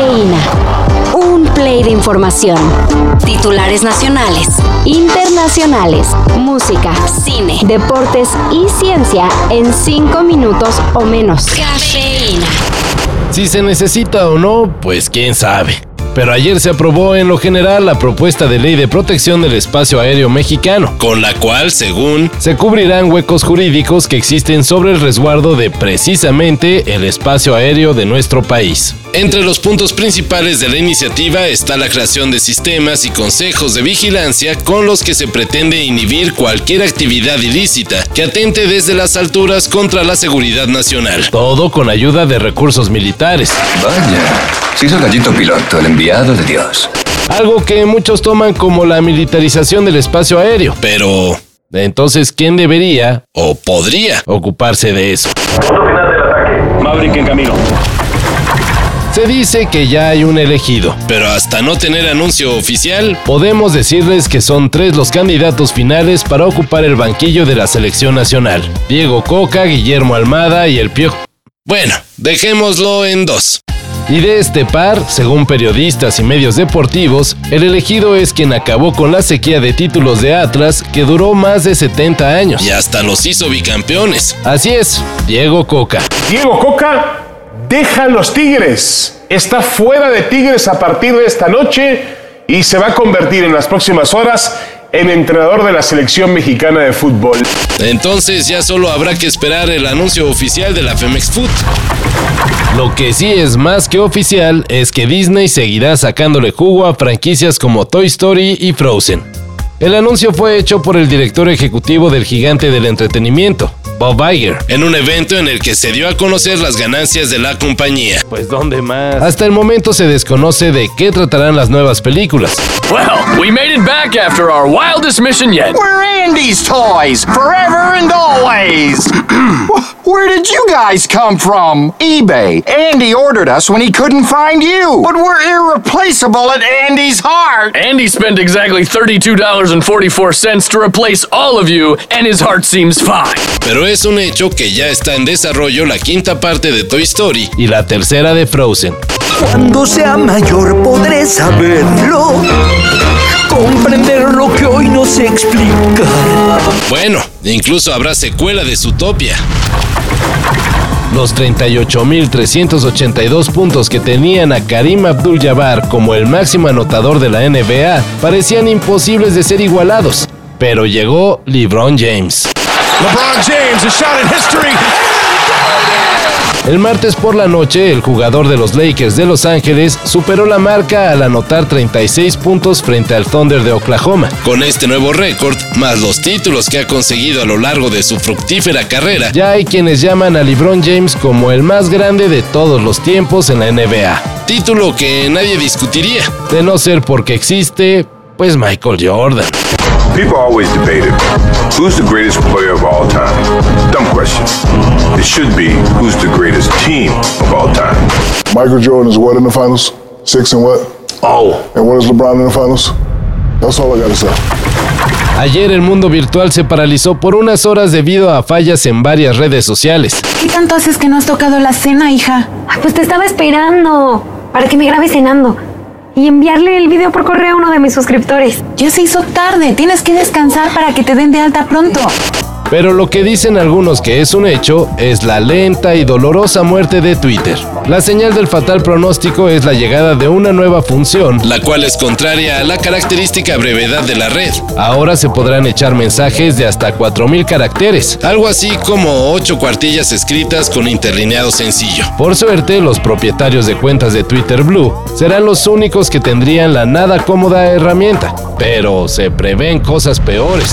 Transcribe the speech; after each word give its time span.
Cafeína. 0.00 0.38
Un 1.12 1.44
play 1.52 1.82
de 1.82 1.90
información. 1.90 2.56
Titulares 3.26 3.82
nacionales, 3.82 4.48
internacionales, 4.86 6.08
música, 6.38 6.94
cine, 7.06 7.60
deportes 7.64 8.30
y 8.50 8.66
ciencia 8.70 9.28
en 9.50 9.74
cinco 9.74 10.22
minutos 10.22 10.80
o 10.94 11.04
menos. 11.04 11.44
Cafeína. 11.48 12.46
Si 13.30 13.46
se 13.46 13.62
necesita 13.62 14.30
o 14.30 14.38
no, 14.38 14.74
pues 14.80 15.10
quién 15.10 15.34
sabe 15.34 15.89
pero 16.14 16.32
ayer 16.32 16.60
se 16.60 16.70
aprobó 16.70 17.16
en 17.16 17.28
lo 17.28 17.38
general 17.38 17.86
la 17.86 17.98
propuesta 17.98 18.46
de 18.46 18.58
ley 18.58 18.76
de 18.76 18.88
protección 18.88 19.42
del 19.42 19.52
espacio 19.52 20.00
aéreo 20.00 20.28
mexicano, 20.28 20.94
con 20.98 21.20
la 21.20 21.34
cual, 21.34 21.70
según, 21.70 22.30
se 22.38 22.56
cubrirán 22.56 23.10
huecos 23.10 23.42
jurídicos 23.42 24.08
que 24.08 24.16
existen 24.16 24.64
sobre 24.64 24.92
el 24.92 25.00
resguardo 25.00 25.56
de 25.56 25.70
precisamente 25.70 26.94
el 26.94 27.04
espacio 27.04 27.54
aéreo 27.54 27.94
de 27.94 28.06
nuestro 28.06 28.42
país. 28.42 28.94
Entre 29.12 29.42
los 29.42 29.58
puntos 29.58 29.92
principales 29.92 30.60
de 30.60 30.68
la 30.68 30.76
iniciativa 30.76 31.48
está 31.48 31.76
la 31.76 31.88
creación 31.88 32.30
de 32.30 32.38
sistemas 32.38 33.04
y 33.04 33.10
consejos 33.10 33.74
de 33.74 33.82
vigilancia 33.82 34.56
con 34.56 34.86
los 34.86 35.02
que 35.02 35.14
se 35.14 35.26
pretende 35.26 35.82
inhibir 35.82 36.34
cualquier 36.34 36.82
actividad 36.82 37.38
ilícita 37.38 38.04
que 38.14 38.22
atente 38.22 38.66
desde 38.66 38.94
las 38.94 39.16
alturas 39.16 39.68
contra 39.68 40.04
la 40.04 40.14
seguridad 40.14 40.68
nacional. 40.68 41.28
Todo 41.30 41.70
con 41.70 41.90
ayuda 41.90 42.24
de 42.26 42.38
recursos 42.38 42.88
militares. 42.88 43.52
Vaya, 43.82 44.76
si 44.76 44.86
el 44.86 44.98
gallito 44.98 45.32
piloto, 45.32 45.78
el 45.78 45.86
enviado 46.00 46.34
de 46.34 46.44
Dios. 46.44 46.88
Algo 47.28 47.62
que 47.62 47.84
muchos 47.84 48.22
toman 48.22 48.54
como 48.54 48.86
la 48.86 49.02
militarización 49.02 49.84
del 49.84 49.96
espacio 49.96 50.38
aéreo. 50.38 50.74
Pero, 50.80 51.38
entonces, 51.74 52.32
¿quién 52.32 52.56
debería 52.56 53.24
o 53.34 53.54
podría 53.54 54.22
ocuparse 54.24 54.94
de 54.94 55.12
eso? 55.12 55.28
Maverick 56.80 57.16
en 57.16 57.26
camino. 57.26 57.54
Se 59.12 59.26
dice 59.26 59.68
que 59.70 59.88
ya 59.88 60.08
hay 60.08 60.24
un 60.24 60.38
elegido, 60.38 60.96
pero 61.06 61.28
hasta 61.28 61.60
no 61.60 61.76
tener 61.76 62.08
anuncio 62.08 62.56
oficial, 62.56 63.18
podemos 63.26 63.74
decirles 63.74 64.26
que 64.26 64.40
son 64.40 64.70
tres 64.70 64.96
los 64.96 65.10
candidatos 65.10 65.74
finales 65.74 66.24
para 66.24 66.46
ocupar 66.46 66.84
el 66.84 66.94
banquillo 66.94 67.44
de 67.44 67.56
la 67.56 67.66
selección 67.66 68.14
nacional. 68.14 68.62
Diego 68.88 69.22
Coca, 69.22 69.64
Guillermo 69.64 70.14
Almada 70.14 70.66
y 70.66 70.78
el 70.78 70.88
Piojo. 70.88 71.18
Bueno, 71.66 71.94
dejémoslo 72.16 73.04
en 73.04 73.26
dos. 73.26 73.60
Y 74.08 74.20
de 74.20 74.38
este 74.38 74.64
par, 74.64 74.98
según 75.08 75.46
periodistas 75.46 76.18
y 76.18 76.22
medios 76.22 76.56
deportivos, 76.56 77.36
el 77.50 77.62
elegido 77.62 78.16
es 78.16 78.32
quien 78.32 78.52
acabó 78.52 78.92
con 78.92 79.12
la 79.12 79.22
sequía 79.22 79.60
de 79.60 79.72
títulos 79.72 80.20
de 80.20 80.34
Atlas 80.34 80.82
que 80.92 81.02
duró 81.02 81.34
más 81.34 81.64
de 81.64 81.74
70 81.74 82.28
años. 82.28 82.62
Y 82.62 82.70
hasta 82.70 83.02
los 83.02 83.24
hizo 83.26 83.48
bicampeones. 83.48 84.36
Así 84.44 84.70
es, 84.70 85.02
Diego 85.26 85.66
Coca. 85.66 86.00
Diego 86.28 86.58
Coca 86.58 87.18
deja 87.68 88.08
los 88.08 88.34
Tigres. 88.34 89.20
Está 89.28 89.60
fuera 89.60 90.10
de 90.10 90.22
Tigres 90.22 90.66
a 90.66 90.78
partir 90.78 91.14
de 91.14 91.24
esta 91.24 91.46
noche 91.48 92.02
y 92.48 92.64
se 92.64 92.78
va 92.78 92.88
a 92.88 92.94
convertir 92.94 93.44
en 93.44 93.52
las 93.52 93.68
próximas 93.68 94.12
horas 94.12 94.60
en 94.92 95.10
entrenador 95.10 95.64
de 95.64 95.72
la 95.72 95.82
selección 95.82 96.32
mexicana 96.32 96.80
de 96.80 96.92
fútbol. 96.92 97.38
Entonces 97.78 98.48
ya 98.48 98.62
solo 98.62 98.90
habrá 98.90 99.14
que 99.14 99.26
esperar 99.26 99.70
el 99.70 99.86
anuncio 99.86 100.28
oficial 100.28 100.74
de 100.74 100.82
la 100.82 100.96
Femex 100.96 101.30
Food. 101.30 101.50
Lo 102.76 102.94
que 102.94 103.12
sí 103.12 103.26
es 103.26 103.56
más 103.56 103.88
que 103.88 103.98
oficial 103.98 104.64
es 104.68 104.92
que 104.92 105.06
Disney 105.06 105.48
seguirá 105.48 105.96
sacándole 105.96 106.50
jugo 106.50 106.86
a 106.86 106.94
franquicias 106.94 107.58
como 107.58 107.86
Toy 107.86 108.06
Story 108.06 108.56
y 108.60 108.72
Frozen. 108.72 109.22
El 109.80 109.94
anuncio 109.94 110.32
fue 110.32 110.58
hecho 110.58 110.82
por 110.82 110.96
el 110.96 111.08
director 111.08 111.48
ejecutivo 111.48 112.10
del 112.10 112.24
gigante 112.24 112.70
del 112.70 112.86
entretenimiento, 112.86 113.72
Bob 114.00 114.18
Iger, 114.32 114.56
en 114.68 114.82
un 114.82 114.94
evento 114.94 115.36
en 115.36 115.46
el 115.46 115.58
que 115.60 115.74
se 115.74 115.92
dio 115.92 116.08
a 116.08 116.16
conocer 116.16 116.58
las 116.58 116.78
ganancias 116.78 117.28
de 117.28 117.38
la 117.38 117.58
compañía. 117.58 118.22
Pues 118.30 118.48
¿dónde 118.48 118.80
más? 118.80 119.16
Hasta 119.16 119.44
el 119.44 119.52
momento 119.52 119.92
se 119.92 120.06
desconoce 120.06 120.72
de 120.72 120.88
qué 120.96 121.12
tratarán 121.12 121.54
las 121.54 121.68
nuevas 121.68 122.00
películas. 122.00 122.56
Well, 122.90 123.38
we 123.38 123.50
made 123.50 123.74
it 123.74 123.84
back 123.84 124.16
after 124.16 124.50
our 124.50 124.66
wildest 124.66 125.20
mission 125.20 125.52
yet. 125.52 125.74
We're 125.74 126.00
Andy's 126.02 126.66
toys, 126.66 127.24
forever 127.26 127.94
and 127.94 128.10
always. 128.10 129.06
Where 130.04 130.28
did 130.28 130.48
you 130.48 130.66
guys 130.68 131.06
come 131.06 131.38
from? 131.38 131.92
eBay. 131.98 132.66
Andy 132.68 133.12
ordered 133.14 133.48
us 133.48 133.68
when 133.68 133.80
he 133.80 133.92
couldn't 133.92 134.24
find 134.24 134.62
you. 134.62 135.02
But 135.04 135.14
we're 135.14 135.40
irreplaceable 135.42 136.50
at 136.50 136.62
Andy's 136.62 137.20
heart. 137.22 137.76
Andy 137.76 138.08
spent 138.08 138.38
exactly 138.38 138.82
$32.44 138.82 140.70
to 140.70 140.80
replace 140.80 141.24
all 141.30 141.58
of 141.58 141.68
you, 141.68 141.96
and 142.10 142.26
his 142.26 142.40
heart 142.40 142.64
seems 142.64 143.00
fine. 143.00 143.36
Pero 143.60 143.84
es 143.92 144.04
un 144.04 144.18
hecho 144.20 144.50
que 144.50 144.72
ya 144.72 144.88
está 144.88 145.16
en 145.16 145.24
desarrollo 145.24 145.84
la 145.84 145.98
quinta 145.98 146.38
parte 146.38 146.70
de 146.70 146.84
Toy 146.84 147.02
Story 147.02 147.50
y 147.56 147.66
la 147.66 147.86
tercera 147.86 148.34
de 148.34 148.46
Frozen. 148.46 148.94
Cuando 149.40 149.84
sea 149.84 150.16
mayor 150.16 150.80
podré 150.80 151.26
saberlo, 151.26 152.40
comprender 153.48 154.30
lo 154.30 154.54
que 154.54 154.64
hoy 154.64 154.88
no 154.88 155.04
se 155.04 155.26
explica. 155.26 156.04
Bueno, 156.88 157.20
incluso 157.42 157.92
habrá 157.92 158.14
secuela 158.14 158.62
de 158.62 158.76
Zootopia. 158.76 159.34
Los 161.12 161.34
38.382 161.34 163.50
puntos 163.50 163.88
que 163.88 163.98
tenían 163.98 164.52
a 164.52 164.64
Karim 164.64 165.06
Abdul-Jabbar 165.06 165.88
como 165.88 166.14
el 166.14 166.26
máximo 166.26 166.68
anotador 166.68 167.18
de 167.18 167.28
la 167.28 167.40
NBA 167.48 168.04
parecían 168.20 168.68
imposibles 168.68 169.34
de 169.34 169.42
ser 169.42 169.60
igualados, 169.60 170.28
pero 170.60 170.86
llegó 170.86 171.42
LeBron 171.44 171.98
James. 171.98 172.48
LeBron 173.02 173.42
James, 173.42 173.84
a 173.84 173.88
shot 173.88 174.20
in 174.20 174.28
history. 174.28 174.70
El 176.66 176.78
martes 176.78 177.16
por 177.16 177.34
la 177.34 177.48
noche, 177.48 177.90
el 177.90 178.02
jugador 178.02 178.46
de 178.46 178.58
los 178.58 178.74
Lakers 178.74 179.16
de 179.16 179.24
Los 179.24 179.46
Ángeles 179.46 179.98
superó 180.04 180.44
la 180.44 180.58
marca 180.58 181.10
al 181.10 181.22
anotar 181.22 181.66
36 181.66 182.36
puntos 182.36 182.82
frente 182.82 183.14
al 183.14 183.24
Thunder 183.24 183.62
de 183.62 183.72
Oklahoma. 183.72 184.28
Con 184.44 184.62
este 184.62 184.86
nuevo 184.86 185.14
récord, 185.14 185.56
más 185.76 185.98
los 185.98 186.20
títulos 186.20 186.68
que 186.68 186.80
ha 186.80 186.86
conseguido 186.86 187.42
a 187.42 187.46
lo 187.46 187.56
largo 187.56 187.88
de 187.88 188.02
su 188.02 188.20
fructífera 188.20 188.86
carrera, 188.86 189.32
ya 189.32 189.52
hay 189.52 189.64
quienes 189.64 190.02
llaman 190.02 190.36
a 190.36 190.42
LeBron 190.42 190.82
James 190.82 191.16
como 191.16 191.50
el 191.50 191.62
más 191.62 191.88
grande 191.88 192.28
de 192.28 192.42
todos 192.42 192.82
los 192.82 193.00
tiempos 193.02 193.48
en 193.48 193.60
la 193.60 193.72
NBA. 193.72 194.44
Título 194.46 194.94
que 194.94 195.30
nadie 195.30 195.56
discutiría, 195.56 196.22
de 196.50 196.62
no 196.62 196.76
ser 196.76 197.00
porque 197.00 197.34
existe, 197.34 198.06
pues 198.36 198.58
Michael 198.58 198.98
Jordan. 199.00 199.46
People 200.14 200.36
always 200.36 200.70
debated 200.74 201.14
who's 201.76 201.96
the 201.96 202.06
greatest 202.06 202.40
player 202.52 202.72
of 202.72 202.84
all 202.84 203.08
time. 203.08 203.34
Dumb 203.92 204.06
question. 204.12 204.44
It 205.18 205.24
should 205.24 205.56
be 205.56 205.70
who's 205.98 206.16
the 206.16 206.30
greatest 206.34 206.70
team 206.84 207.10
of 207.12 207.52
all 207.52 207.72
time. 207.72 207.96
Michael 208.54 208.80
Jordan 208.80 209.10
is 209.10 209.18
what 209.18 209.36
in 209.36 209.44
the 209.44 209.50
finals? 209.50 209.92
Six 210.24 210.52
and 210.52 210.62
what? 210.62 210.80
Oh. 211.22 211.70
And 211.74 211.86
what 211.86 211.98
is 212.02 212.10
LeBron 212.10 212.40
in 212.40 212.44
the 212.44 212.50
finals? 212.50 212.90
That's 213.60 213.78
all 213.78 213.94
I 213.94 214.00
gotta 214.00 214.16
say. 214.16 214.32
Ayer 215.38 215.72
el 215.72 215.80
mundo 215.80 216.10
virtual 216.10 216.52
se 216.52 216.64
paralizó 216.64 217.18
por 217.18 217.34
unas 217.34 217.64
horas 217.64 217.92
debido 217.92 218.30
a 218.30 218.42
fallas 218.42 218.84
en 218.86 219.02
varias 219.02 219.38
redes 219.38 219.64
sociales. 219.64 220.20
¿Qué 220.40 220.48
tanto 220.48 220.74
haces 220.74 220.98
que 220.98 221.08
no 221.08 221.16
has 221.16 221.26
tocado 221.26 221.58
la 221.60 221.72
cena, 221.72 222.12
hija? 222.12 222.48
Ay, 222.68 222.78
pues 222.82 222.92
te 222.92 223.00
estaba 223.00 223.24
esperando 223.24 224.22
para 224.52 224.68
que 224.68 224.76
me 224.76 224.84
grabes 224.86 225.12
cenando 225.12 225.56
y 226.14 226.26
enviarle 226.26 226.76
el 226.76 226.88
video 226.88 227.10
por 227.10 227.24
correo 227.24 227.54
a 227.54 227.56
uno 227.56 227.70
de 227.70 227.78
mis 227.78 227.94
suscriptores. 227.94 228.62
Ya 228.76 228.90
se 228.90 229.02
hizo 229.02 229.22
tarde, 229.22 229.72
tienes 229.74 230.02
que 230.02 230.12
descansar 230.12 230.72
para 230.72 230.94
que 230.94 231.02
te 231.02 231.14
den 231.14 231.32
de 231.32 231.40
alta 231.40 231.66
pronto. 231.66 232.00
Pero 232.70 232.92
lo 232.92 233.10
que 233.10 233.24
dicen 233.24 233.58
algunos 233.58 234.00
que 234.00 234.20
es 234.20 234.32
un 234.32 234.46
hecho 234.46 234.88
es 234.96 235.24
la 235.24 235.40
lenta 235.40 235.96
y 235.96 236.04
dolorosa 236.04 236.62
muerte 236.62 237.00
de 237.00 237.16
Twitter. 237.16 237.58
La 237.88 238.00
señal 238.00 238.32
del 238.32 238.46
fatal 238.46 238.80
pronóstico 238.80 239.48
es 239.48 239.64
la 239.64 239.72
llegada 239.72 240.14
de 240.14 240.28
una 240.28 240.52
nueva 240.52 240.80
función, 240.80 241.40
la 241.44 241.60
cual 241.60 241.82
es 241.82 241.96
contraria 241.96 242.60
a 242.60 242.64
la 242.64 242.78
característica 242.78 243.56
brevedad 243.56 244.04
de 244.04 244.14
la 244.14 244.28
red. 244.28 244.52
Ahora 244.76 245.16
se 245.16 245.28
podrán 245.28 245.66
echar 245.66 245.96
mensajes 245.96 246.56
de 246.56 246.66
hasta 246.66 246.94
4000 246.94 247.44
caracteres, 247.44 248.18
algo 248.22 248.46
así 248.46 248.70
como 248.86 249.32
8 249.32 249.58
cuartillas 249.58 250.12
escritas 250.12 250.70
con 250.70 250.86
interlineado 250.86 251.50
sencillo. 251.50 252.04
Por 252.16 252.36
suerte, 252.36 252.80
los 252.80 253.00
propietarios 253.00 253.66
de 253.66 253.74
cuentas 253.74 254.12
de 254.12 254.22
Twitter 254.22 254.62
Blue 254.62 254.94
serán 255.16 255.44
los 255.44 255.66
únicos 255.66 256.08
que 256.08 256.20
tendrían 256.20 256.72
la 256.72 256.86
nada 256.86 257.24
cómoda 257.24 257.66
herramienta, 257.66 258.32
pero 258.58 259.08
se 259.08 259.32
prevén 259.32 259.80
cosas 259.80 260.20
peores. 260.20 260.72